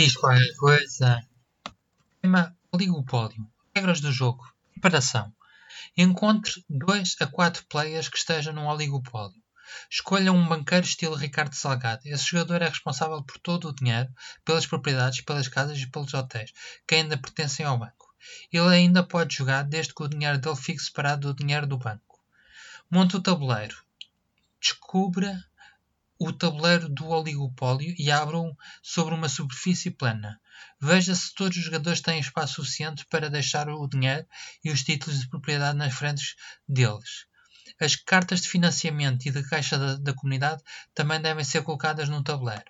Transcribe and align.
Diz 0.00 0.16
qualquer 0.16 0.56
coisa. 0.56 1.22
Tema 2.22 2.56
Oligopólio. 2.72 3.46
Regras 3.76 4.00
do 4.00 4.10
jogo. 4.10 4.50
Preparação. 4.72 5.30
Encontre 5.94 6.64
2 6.70 7.16
a 7.20 7.26
4 7.26 7.66
players 7.66 8.08
que 8.08 8.16
estejam 8.16 8.54
num 8.54 8.66
oligopólio. 8.66 9.36
Escolha 9.90 10.32
um 10.32 10.48
banqueiro 10.48 10.86
estilo 10.86 11.14
Ricardo 11.14 11.54
Salgado. 11.54 12.00
Esse 12.06 12.24
jogador 12.24 12.62
é 12.62 12.68
responsável 12.68 13.22
por 13.22 13.36
todo 13.40 13.68
o 13.68 13.74
dinheiro, 13.74 14.08
pelas 14.42 14.64
propriedades, 14.64 15.20
pelas 15.20 15.48
casas 15.48 15.78
e 15.78 15.86
pelos 15.86 16.14
hotéis, 16.14 16.50
que 16.88 16.94
ainda 16.94 17.18
pertencem 17.18 17.66
ao 17.66 17.76
banco. 17.76 18.14
Ele 18.50 18.74
ainda 18.74 19.02
pode 19.02 19.36
jogar 19.36 19.64
desde 19.64 19.92
que 19.92 20.02
o 20.02 20.08
dinheiro 20.08 20.38
dele 20.38 20.56
fique 20.56 20.80
separado 20.80 21.30
do 21.30 21.44
dinheiro 21.44 21.66
do 21.66 21.76
banco. 21.76 22.18
Monte 22.90 23.18
o 23.18 23.20
tabuleiro. 23.20 23.76
Descubra 24.58 25.44
o 26.22 26.34
tabuleiro 26.34 26.86
do 26.86 27.08
oligopólio 27.08 27.94
e 27.98 28.10
abra-o 28.10 28.54
sobre 28.82 29.14
uma 29.14 29.26
superfície 29.26 29.90
plana. 29.90 30.38
Veja 30.78 31.14
se 31.14 31.34
todos 31.34 31.56
os 31.56 31.64
jogadores 31.64 32.02
têm 32.02 32.20
espaço 32.20 32.56
suficiente 32.56 33.06
para 33.06 33.30
deixar 33.30 33.70
o 33.70 33.88
dinheiro 33.88 34.26
e 34.62 34.70
os 34.70 34.84
títulos 34.84 35.18
de 35.18 35.28
propriedade 35.30 35.78
nas 35.78 35.94
frentes 35.94 36.36
deles. 36.68 37.24
As 37.80 37.96
cartas 37.96 38.42
de 38.42 38.50
financiamento 38.50 39.24
e 39.24 39.30
de 39.30 39.42
caixa 39.48 39.78
da, 39.78 39.96
da 39.96 40.12
comunidade 40.12 40.62
também 40.94 41.22
devem 41.22 41.42
ser 41.42 41.62
colocadas 41.62 42.10
no 42.10 42.22
tabuleiro. 42.22 42.66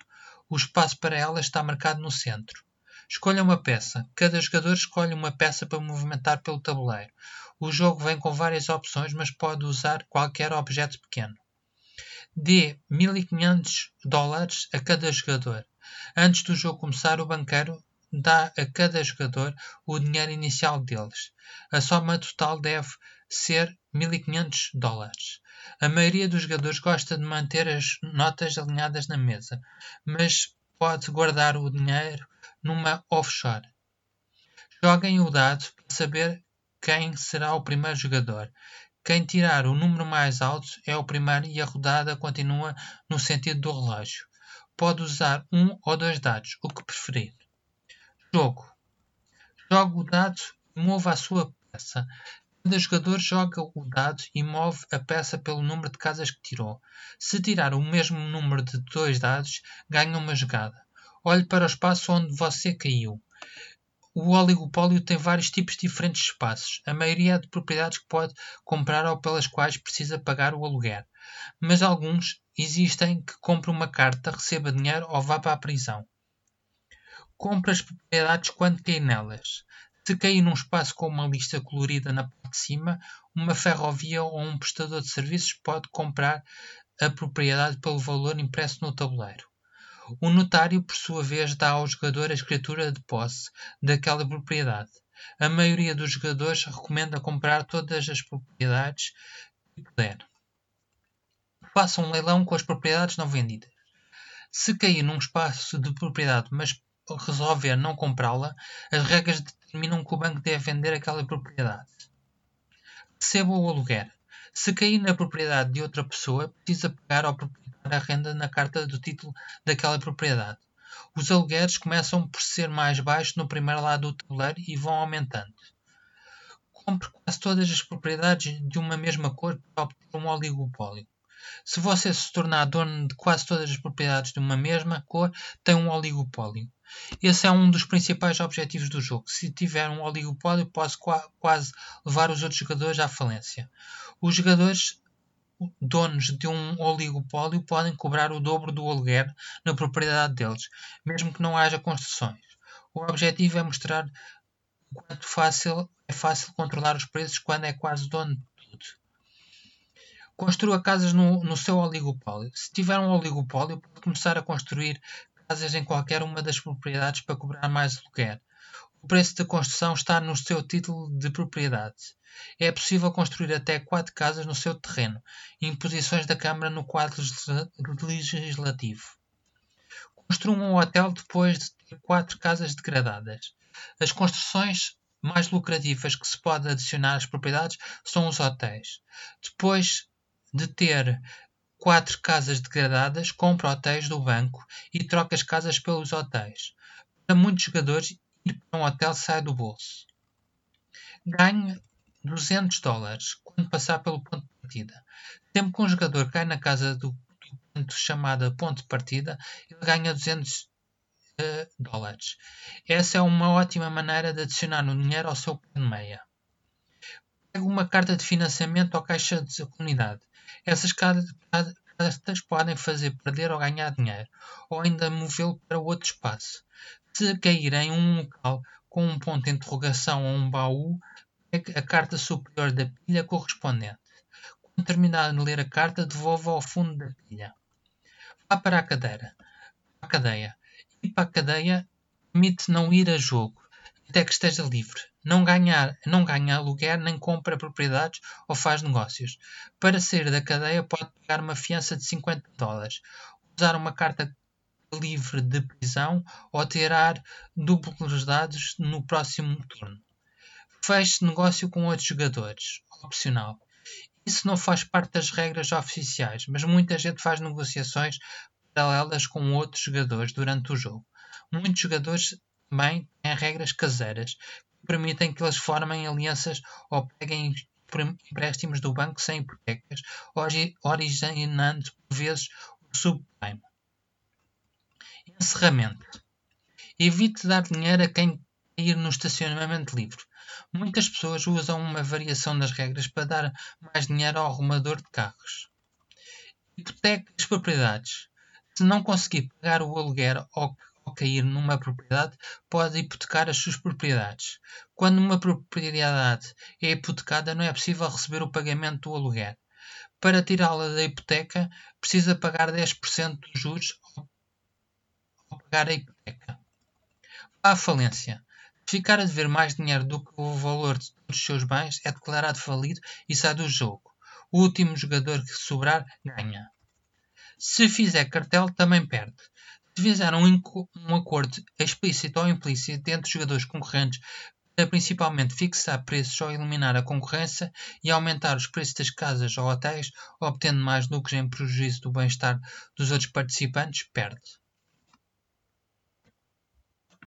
O 0.49 0.55
espaço 0.55 0.97
para 0.97 1.17
elas 1.17 1.47
está 1.47 1.61
marcado 1.61 2.01
no 2.01 2.09
centro. 2.09 2.63
Escolha 3.09 3.43
uma 3.43 3.61
peça. 3.61 4.07
Cada 4.15 4.39
jogador 4.39 4.73
escolhe 4.73 5.13
uma 5.13 5.31
peça 5.31 5.65
para 5.65 5.81
movimentar 5.81 6.41
pelo 6.41 6.61
tabuleiro. 6.61 7.11
O 7.59 7.69
jogo 7.69 8.01
vem 8.01 8.17
com 8.17 8.31
várias 8.31 8.69
opções, 8.69 9.11
mas 9.11 9.29
pode 9.29 9.65
usar 9.65 10.05
qualquer 10.09 10.53
objeto 10.53 10.97
pequeno 11.01 11.35
dê 12.35 12.77
1.500 12.89 13.91
dólares 14.05 14.67
a 14.73 14.79
cada 14.79 15.11
jogador. 15.11 15.65
Antes 16.15 16.43
do 16.43 16.55
jogo 16.55 16.79
começar, 16.79 17.19
o 17.19 17.25
banqueiro 17.25 17.83
dá 18.11 18.51
a 18.57 18.65
cada 18.65 19.03
jogador 19.03 19.55
o 19.85 19.99
dinheiro 19.99 20.31
inicial 20.31 20.79
deles. 20.79 21.31
A 21.71 21.79
soma 21.81 22.17
total 22.17 22.59
deve 22.59 22.89
ser 23.29 23.77
1.500 23.93 24.71
dólares. 24.73 25.39
A 25.79 25.87
maioria 25.87 26.27
dos 26.27 26.41
jogadores 26.41 26.79
gosta 26.79 27.17
de 27.17 27.23
manter 27.23 27.67
as 27.67 27.97
notas 28.01 28.57
alinhadas 28.57 29.07
na 29.07 29.17
mesa, 29.17 29.61
mas 30.05 30.55
pode 30.77 31.11
guardar 31.11 31.55
o 31.55 31.69
dinheiro 31.69 32.25
numa 32.63 33.03
offshore. 33.09 33.67
Joguem 34.83 35.19
o 35.19 35.29
dado 35.29 35.63
para 35.75 35.95
saber 35.95 36.43
quem 36.81 37.15
será 37.15 37.53
o 37.53 37.63
primeiro 37.63 37.95
jogador. 37.95 38.51
Quem 39.03 39.25
tirar 39.25 39.65
o 39.65 39.73
número 39.73 40.05
mais 40.05 40.41
alto 40.41 40.67
é 40.85 40.95
o 40.95 41.03
primeiro 41.03 41.47
e 41.47 41.59
a 41.59 41.65
rodada 41.65 42.15
continua 42.15 42.75
no 43.09 43.17
sentido 43.17 43.59
do 43.59 43.71
relógio. 43.71 44.27
Pode 44.77 45.01
usar 45.01 45.43
um 45.51 45.75
ou 45.83 45.97
dois 45.97 46.19
dados, 46.19 46.57
o 46.61 46.69
que 46.69 46.83
preferir. 46.83 47.33
Jogo. 48.33 48.71
Joga 49.71 49.97
o 49.97 50.03
dado 50.03 50.41
e 50.75 50.81
mova 50.81 51.11
a 51.11 51.15
sua 51.15 51.51
peça. 51.71 52.05
Cada 52.63 52.77
jogador 52.77 53.19
joga 53.19 53.61
o 53.73 53.85
dado 53.85 54.23
e 54.35 54.43
move 54.43 54.85
a 54.91 54.99
peça 54.99 55.35
pelo 55.35 55.63
número 55.63 55.91
de 55.91 55.97
casas 55.97 56.29
que 56.29 56.41
tirou. 56.43 56.79
Se 57.17 57.41
tirar 57.41 57.73
o 57.73 57.81
mesmo 57.81 58.19
número 58.19 58.61
de 58.61 58.77
dois 58.93 59.17
dados, 59.17 59.63
ganha 59.89 60.15
uma 60.15 60.35
jogada. 60.35 60.79
Olhe 61.23 61.43
para 61.43 61.63
o 61.63 61.67
espaço 61.67 62.11
onde 62.11 62.35
você 62.35 62.75
caiu. 62.75 63.19
O 64.13 64.31
oligopólio 64.31 64.99
tem 64.99 65.15
vários 65.15 65.49
tipos 65.49 65.77
diferentes 65.77 66.21
de 66.21 66.31
espaços. 66.31 66.81
A 66.85 66.93
maioria 66.93 67.35
é 67.35 67.39
de 67.39 67.47
propriedades 67.47 67.97
que 67.97 68.07
pode 68.09 68.33
comprar 68.65 69.05
ou 69.05 69.21
pelas 69.21 69.47
quais 69.47 69.77
precisa 69.77 70.19
pagar 70.19 70.53
o 70.53 70.65
aluguer. 70.65 71.07
Mas 71.61 71.81
alguns 71.81 72.41
existem 72.57 73.23
que 73.23 73.33
compre 73.39 73.71
uma 73.71 73.87
carta, 73.87 74.31
receba 74.31 74.71
dinheiro 74.71 75.07
ou 75.09 75.21
vá 75.21 75.39
para 75.39 75.53
a 75.53 75.57
prisão. 75.57 76.05
Compre 77.37 77.71
as 77.71 77.81
propriedades 77.81 78.49
quando 78.49 78.83
cair 78.83 78.99
nelas. 78.99 79.63
Se 80.05 80.17
cair 80.17 80.41
num 80.41 80.53
espaço 80.53 80.93
com 80.93 81.07
uma 81.07 81.27
lista 81.27 81.61
colorida 81.61 82.11
na 82.11 82.23
parte 82.23 82.49
de 82.49 82.57
cima, 82.57 82.99
uma 83.33 83.55
ferrovia 83.55 84.23
ou 84.23 84.41
um 84.41 84.59
prestador 84.59 84.99
de 84.99 85.09
serviços 85.09 85.53
pode 85.63 85.87
comprar 85.89 86.43
a 86.99 87.09
propriedade 87.09 87.77
pelo 87.79 87.97
valor 87.97 88.37
impresso 88.37 88.79
no 88.81 88.93
tabuleiro. 88.93 89.50
O 90.19 90.29
notário, 90.29 90.81
por 90.81 90.95
sua 90.95 91.23
vez, 91.23 91.55
dá 91.55 91.71
ao 91.71 91.87
jogador 91.87 92.31
a 92.31 92.33
escritura 92.33 92.91
de 92.91 92.99
posse 93.01 93.49
daquela 93.81 94.27
propriedade. 94.27 94.91
A 95.39 95.47
maioria 95.47 95.93
dos 95.93 96.11
jogadores 96.11 96.65
recomenda 96.65 97.19
comprar 97.19 97.63
todas 97.63 98.09
as 98.09 98.21
propriedades 98.21 99.13
que 99.75 99.83
puder. 99.83 100.17
Faça 101.73 102.01
um 102.01 102.11
leilão 102.11 102.43
com 102.43 102.55
as 102.55 102.63
propriedades 102.63 103.17
não 103.17 103.27
vendidas. 103.27 103.69
Se 104.51 104.75
cair 104.77 105.03
num 105.03 105.17
espaço 105.17 105.79
de 105.79 105.93
propriedade, 105.93 106.49
mas 106.51 106.81
resolver 107.25 107.75
não 107.75 107.95
comprá-la, 107.95 108.55
as 108.91 109.03
regras 109.03 109.39
determinam 109.39 110.03
que 110.03 110.13
o 110.13 110.17
banco 110.17 110.41
deve 110.41 110.57
vender 110.57 110.93
aquela 110.93 111.25
propriedade. 111.25 111.89
Receba 113.19 113.51
o 113.51 113.69
aluguer. 113.69 114.11
Se 114.53 114.73
cair 114.73 114.99
na 114.99 115.13
propriedade 115.13 115.71
de 115.71 115.81
outra 115.81 116.03
pessoa, 116.03 116.53
precisa 116.65 116.89
pagar 116.89 117.25
ao 117.25 117.35
proprietário 117.35 117.80
a 117.95 117.99
renda 117.99 118.33
na 118.33 118.49
carta 118.49 118.87
do 118.87 118.99
título 118.99 119.33
daquela 119.65 119.99
propriedade. 119.99 120.59
Os 121.15 121.29
alugueres 121.31 121.77
começam 121.77 122.27
por 122.27 122.41
ser 122.41 122.69
mais 122.69 122.99
baixos 122.99 123.35
no 123.35 123.47
primeiro 123.47 123.81
lado 123.81 124.11
do 124.11 124.17
tabuleiro 124.17 124.59
e 124.65 124.75
vão 124.75 124.93
aumentando. 124.93 125.53
Compre 126.71 127.09
quase 127.09 127.39
todas 127.39 127.69
as 127.69 127.81
propriedades 127.81 128.59
de 128.67 128.79
uma 128.79 128.97
mesma 128.97 129.33
cor 129.33 129.61
para 129.73 129.83
obter 129.83 130.17
um 130.17 130.27
oligopólio. 130.27 131.07
Se 131.65 131.79
você 131.79 132.13
se 132.13 132.31
tornar 132.31 132.65
dono 132.65 133.07
de 133.07 133.15
quase 133.15 133.45
todas 133.45 133.69
as 133.69 133.77
propriedades 133.77 134.31
de 134.31 134.39
uma 134.39 134.55
mesma 134.55 135.03
cor, 135.07 135.31
tem 135.63 135.75
um 135.75 135.89
oligopólio. 135.89 136.69
Esse 137.21 137.47
é 137.47 137.51
um 137.51 137.69
dos 137.71 137.85
principais 137.85 138.39
objetivos 138.39 138.89
do 138.89 139.01
jogo. 139.01 139.29
Se 139.29 139.51
tiver 139.51 139.89
um 139.89 140.01
oligopólio, 140.01 140.65
pode 140.65 140.95
quase 141.39 141.71
levar 142.05 142.29
os 142.29 142.43
outros 142.43 142.59
jogadores 142.59 142.99
à 142.99 143.07
falência. 143.07 143.69
Os 144.19 144.35
jogadores 144.35 145.00
donos 145.79 146.25
de 146.25 146.47
um 146.47 146.79
oligopólio 146.79 147.61
podem 147.61 147.95
cobrar 147.95 148.31
o 148.31 148.39
dobro 148.39 148.71
do 148.71 148.87
aluguer 148.89 149.33
na 149.65 149.73
propriedade 149.73 150.35
deles, 150.35 150.69
mesmo 151.05 151.33
que 151.33 151.41
não 151.41 151.57
haja 151.57 151.79
construções. 151.79 152.39
O 152.93 153.01
objetivo 153.01 153.57
é 153.57 153.63
mostrar 153.63 154.05
o 154.91 155.01
quanto 155.01 155.25
fácil, 155.25 155.89
é 156.07 156.13
fácil 156.13 156.53
controlar 156.53 156.95
os 156.95 157.05
preços 157.05 157.39
quando 157.39 157.65
é 157.65 157.73
quase 157.73 158.09
dono 158.09 158.35
de 158.35 158.41
tudo. 158.55 158.85
Construa 160.35 160.81
casas 160.81 161.13
no, 161.13 161.43
no 161.43 161.55
seu 161.55 161.77
oligopólio. 161.77 162.51
Se 162.53 162.71
tiver 162.71 162.97
um 162.99 163.11
oligopólio, 163.11 163.79
pode 163.79 164.01
começar 164.01 164.37
a 164.37 164.41
construir 164.41 164.99
casas 165.47 165.75
em 165.75 165.83
qualquer 165.83 166.23
uma 166.23 166.41
das 166.41 166.59
propriedades 166.59 167.21
para 167.21 167.35
cobrar 167.35 167.69
mais 167.69 167.97
aluguer. 167.97 168.41
O 169.01 169.07
preço 169.07 169.35
da 169.35 169.45
construção 169.45 169.93
está 169.93 170.21
no 170.21 170.37
seu 170.37 170.61
título 170.61 171.09
de 171.17 171.29
propriedade. 171.31 172.15
É 172.59 172.71
possível 172.71 173.11
construir 173.11 173.53
até 173.53 173.79
quatro 173.79 174.13
casas 174.13 174.45
no 174.45 174.53
seu 174.53 174.75
terreno, 174.75 175.21
imposições 175.59 176.25
da 176.25 176.35
Câmara 176.35 176.69
no 176.69 176.85
quadro 176.85 177.21
legislativo. 178.03 179.03
Construa 180.15 180.55
um 180.55 180.75
hotel 180.75 181.11
depois 181.11 181.57
de 181.57 181.71
ter 181.89 181.99
quatro 182.01 182.37
casas 182.37 182.75
degradadas. 182.75 183.53
As 183.99 184.11
construções 184.11 184.95
mais 185.21 185.49
lucrativas 185.49 186.15
que 186.15 186.27
se 186.27 186.39
pode 186.39 186.69
adicionar 186.69 187.15
às 187.15 187.25
propriedades 187.25 187.77
são 188.05 188.27
os 188.27 188.39
hotéis. 188.39 189.01
Depois 189.41 190.07
de 190.53 190.67
ter 190.67 191.19
quatro 191.77 192.19
casas 192.21 192.61
degradadas, 192.61 193.31
compra 193.31 193.71
hotéis 193.71 194.07
do 194.07 194.19
banco 194.19 194.63
e 194.93 195.03
troca 195.03 195.35
as 195.35 195.43
casas 195.43 195.79
pelos 195.79 196.13
hotéis. 196.13 196.73
Para 197.25 197.35
muitos 197.35 197.63
jogadores, 197.63 198.15
para 198.69 198.79
um 198.79 198.83
hotel 198.83 199.13
sai 199.13 199.41
do 199.41 199.53
bolso. 199.53 200.05
Ganhe 201.25 201.79
200 202.23 202.79
dólares 202.79 203.35
quando 203.43 203.69
passar 203.69 203.99
pelo 203.99 204.21
ponto 204.23 204.43
de 204.43 204.61
partida. 204.61 205.03
Sempre 205.55 205.73
que 205.73 205.81
um 205.81 205.89
jogador 205.89 206.31
cai 206.31 206.45
na 206.45 206.59
casa 206.59 206.95
do, 206.95 207.11
do 207.11 207.57
ponto 207.73 207.93
chamada 207.93 208.51
ponto 208.51 208.81
de 208.81 208.87
partida, 208.87 209.37
ele 209.69 209.79
ganha 209.81 210.13
200 210.13 210.61
uh, 210.61 210.67
eh, 211.39 211.69
dólares. 211.79 212.37
Essa 212.87 213.17
é 213.17 213.21
uma 213.21 213.49
ótima 213.49 213.89
maneira 213.89 214.33
de 214.33 214.41
adicionar 214.41 214.87
o 214.87 214.95
dinheiro 214.95 215.29
ao 215.29 215.35
seu 215.35 215.57
plano 215.57 215.89
meia. 215.89 216.21
Pegue 217.51 217.65
uma 217.65 217.87
carta 217.87 218.15
de 218.15 218.25
financiamento 218.25 218.95
ou 218.95 219.03
caixa 219.03 219.41
de 219.41 219.65
comunidade. 219.65 220.21
Essas 220.65 220.93
cartas 220.93 221.25
podem 222.47 222.75
fazer 222.75 223.11
perder 223.23 223.51
ou 223.51 223.59
ganhar 223.59 223.91
dinheiro, 223.91 224.27
ou 224.69 224.81
ainda 224.81 225.09
movê-lo 225.09 225.59
para 225.67 225.79
outro 225.79 226.07
espaço. 226.07 226.63
Se 227.13 227.37
cair 227.37 227.73
em 227.73 227.91
um 227.91 228.17
local 228.17 228.63
com 228.89 229.05
um 229.05 229.19
ponto 229.19 229.43
de 229.45 229.51
interrogação 229.51 230.23
ou 230.25 230.35
um 230.35 230.49
baú, 230.49 230.99
a 231.75 231.81
carta 231.81 232.17
superior 232.17 232.71
da 232.71 232.85
pilha 233.05 233.23
correspondente. 233.23 233.99
Quando 234.61 234.85
terminar 234.85 235.33
de 235.33 235.39
ler 235.39 235.59
a 235.59 235.65
carta, 235.65 236.05
devolva 236.05 236.51
ao 236.51 236.61
fundo 236.61 236.97
da 236.97 237.11
pilha. 237.27 237.53
Vá 238.49 238.57
para 238.57 238.79
a 238.79 238.83
cadeira. 238.83 239.35
A 240.01 240.07
cadeia. 240.07 240.55
Ir 241.03 241.09
para 241.09 241.23
a 241.23 241.31
cadeia 241.31 241.87
permite 242.31 242.71
não 242.71 242.93
ir 242.93 243.09
a 243.09 243.17
jogo 243.17 243.61
até 244.09 244.23
que 244.25 244.31
esteja 244.31 244.63
livre. 244.63 245.10
Não, 245.23 245.43
ganhar, 245.43 245.97
não 246.05 246.25
ganha 246.25 246.55
aluguer, 246.55 246.97
nem 246.97 247.17
compra 247.17 247.57
propriedades 247.57 248.19
ou 248.47 248.55
faz 248.55 248.81
negócios. 248.81 249.37
Para 249.79 249.99
sair 249.99 250.31
da 250.31 250.41
cadeia, 250.41 250.83
pode 250.83 251.11
pagar 251.21 251.43
uma 251.43 251.55
fiança 251.55 251.95
de 251.95 252.03
50 252.05 252.49
dólares, 252.57 253.01
usar 253.57 253.75
uma 253.75 253.93
carta 253.93 254.35
livre 254.93 255.41
de 255.41 255.61
prisão 255.61 256.23
ou 256.51 256.65
tirar 256.65 257.21
duplos 257.55 258.25
dados 258.25 258.75
no 258.79 259.05
próximo 259.05 259.63
turno. 259.67 259.97
Feche 260.83 261.23
negócio 261.23 261.69
com 261.69 261.85
outros 261.85 262.07
jogadores. 262.07 262.81
Opcional. 263.03 263.59
Isso 264.25 264.47
não 264.47 264.57
faz 264.57 264.83
parte 264.83 265.13
das 265.13 265.29
regras 265.29 265.71
oficiais, 265.71 266.45
mas 266.47 266.63
muita 266.63 266.97
gente 266.97 267.21
faz 267.21 267.39
negociações 267.39 268.17
paralelas 268.73 269.27
com 269.27 269.53
outros 269.53 269.83
jogadores 269.83 270.31
durante 270.33 270.71
o 270.71 270.75
jogo. 270.75 271.05
Muitos 271.51 271.79
jogadores 271.79 272.37
também 272.71 273.07
têm 273.21 273.35
regras 273.35 273.73
caseiras 273.73 274.35
que 274.35 274.87
permitem 274.87 275.33
que 275.33 275.43
eles 275.43 275.57
formem 275.57 276.07
alianças 276.07 276.61
ou 276.89 277.05
peguem 277.19 277.53
empréstimos 278.31 278.79
do 278.79 278.93
banco 278.93 279.21
sem 279.21 279.41
hipotecas, 279.41 280.01
originando 280.81 281.91
por 282.07 282.15
vezes 282.15 282.47
o 282.89 282.97
subprime. 282.97 283.61
Encerramento. 285.39 286.23
Evite 286.97 287.45
dar 287.45 287.63
dinheiro 287.63 288.03
a 288.03 288.07
quem 288.07 288.39
ir 288.77 288.95
no 288.95 289.09
estacionamento 289.09 289.95
livre. 289.95 290.23
Muitas 290.71 291.09
pessoas 291.09 291.45
usam 291.47 291.81
uma 291.81 292.01
variação 292.01 292.57
das 292.57 292.71
regras 292.71 293.07
para 293.07 293.25
dar 293.25 293.53
mais 293.81 294.07
dinheiro 294.07 294.39
ao 294.39 294.45
arrumador 294.45 294.97
de 294.97 295.09
carros. 295.11 295.69
Hipoteca 296.77 297.33
as 297.37 297.45
propriedades. 297.45 298.29
Se 298.73 298.83
não 298.83 299.03
conseguir 299.03 299.49
pagar 299.59 299.81
o 299.81 299.97
aluguer 299.97 300.45
ou, 300.55 300.77
ou 301.11 301.13
cair 301.13 301.43
numa 301.43 301.77
propriedade, 301.77 302.37
pode 302.69 302.97
hipotecar 302.97 303.49
as 303.49 303.57
suas 303.57 303.75
propriedades. 303.77 304.59
Quando 304.95 305.19
uma 305.19 305.39
propriedade 305.39 306.53
é 306.81 306.91
hipotecada, 306.91 307.53
não 307.53 307.63
é 307.63 307.73
possível 307.73 308.07
receber 308.07 308.41
o 308.41 308.51
pagamento 308.51 309.09
do 309.09 309.15
aluguer. 309.15 309.57
Para 310.19 310.41
tirá-la 310.41 310.87
da 310.87 311.03
hipoteca, 311.03 311.69
precisa 311.99 312.35
pagar 312.35 312.71
10% 312.71 313.39
dos 313.39 313.61
juros 313.61 313.99
ao 315.49 315.59
pagar 315.59 315.89
a 315.89 315.93
hipoteca. 315.93 316.59
À 317.61 317.75
falência. 317.75 318.43
Se 318.87 318.97
ficar 318.97 319.19
a 319.21 319.25
dever 319.25 319.47
mais 319.47 319.75
dinheiro 319.75 320.03
do 320.03 320.23
que 320.23 320.33
o 320.35 320.53
valor 320.53 320.97
de 320.97 321.13
todos 321.13 321.37
os 321.37 321.45
seus 321.45 321.63
bens, 321.63 322.01
é 322.03 322.11
declarado 322.11 322.59
falido 322.59 322.99
e 323.29 323.35
sai 323.35 323.55
do 323.55 323.67
jogo. 323.69 324.11
O 324.51 324.61
último 324.61 324.97
jogador 324.97 325.39
que 325.39 325.53
sobrar 325.53 326.05
ganha. 326.25 326.69
Se 327.57 327.87
fizer 327.87 328.25
cartel, 328.25 328.65
também 328.73 329.05
perde. 329.05 329.41
Fizer 329.97 330.33
um, 330.33 330.61
acordo 331.15 331.63
explícito 331.77 332.39
ou 332.39 332.47
implícito 332.47 333.09
entre 333.09 333.29
jogadores 333.29 333.65
concorrentes 333.65 334.19
para 334.75 334.87
principalmente 334.87 335.53
fixar 335.53 336.03
preços 336.05 336.39
ou 336.41 336.49
eliminar 336.49 336.95
a 336.95 337.03
concorrência 337.03 337.71
e 338.03 338.09
aumentar 338.09 338.57
os 338.57 338.67
preços 338.67 338.93
das 338.95 339.09
casas 339.09 339.57
ou 339.57 339.65
hotéis, 339.65 340.11
obtendo 340.39 340.83
mais 340.83 341.09
lucros 341.09 341.33
em 341.33 341.47
prejuízo 341.47 342.01
do 342.01 342.11
bem-estar 342.11 342.59
dos 342.97 343.11
outros 343.11 343.29
participantes, 343.29 344.07
perde. 344.13 344.41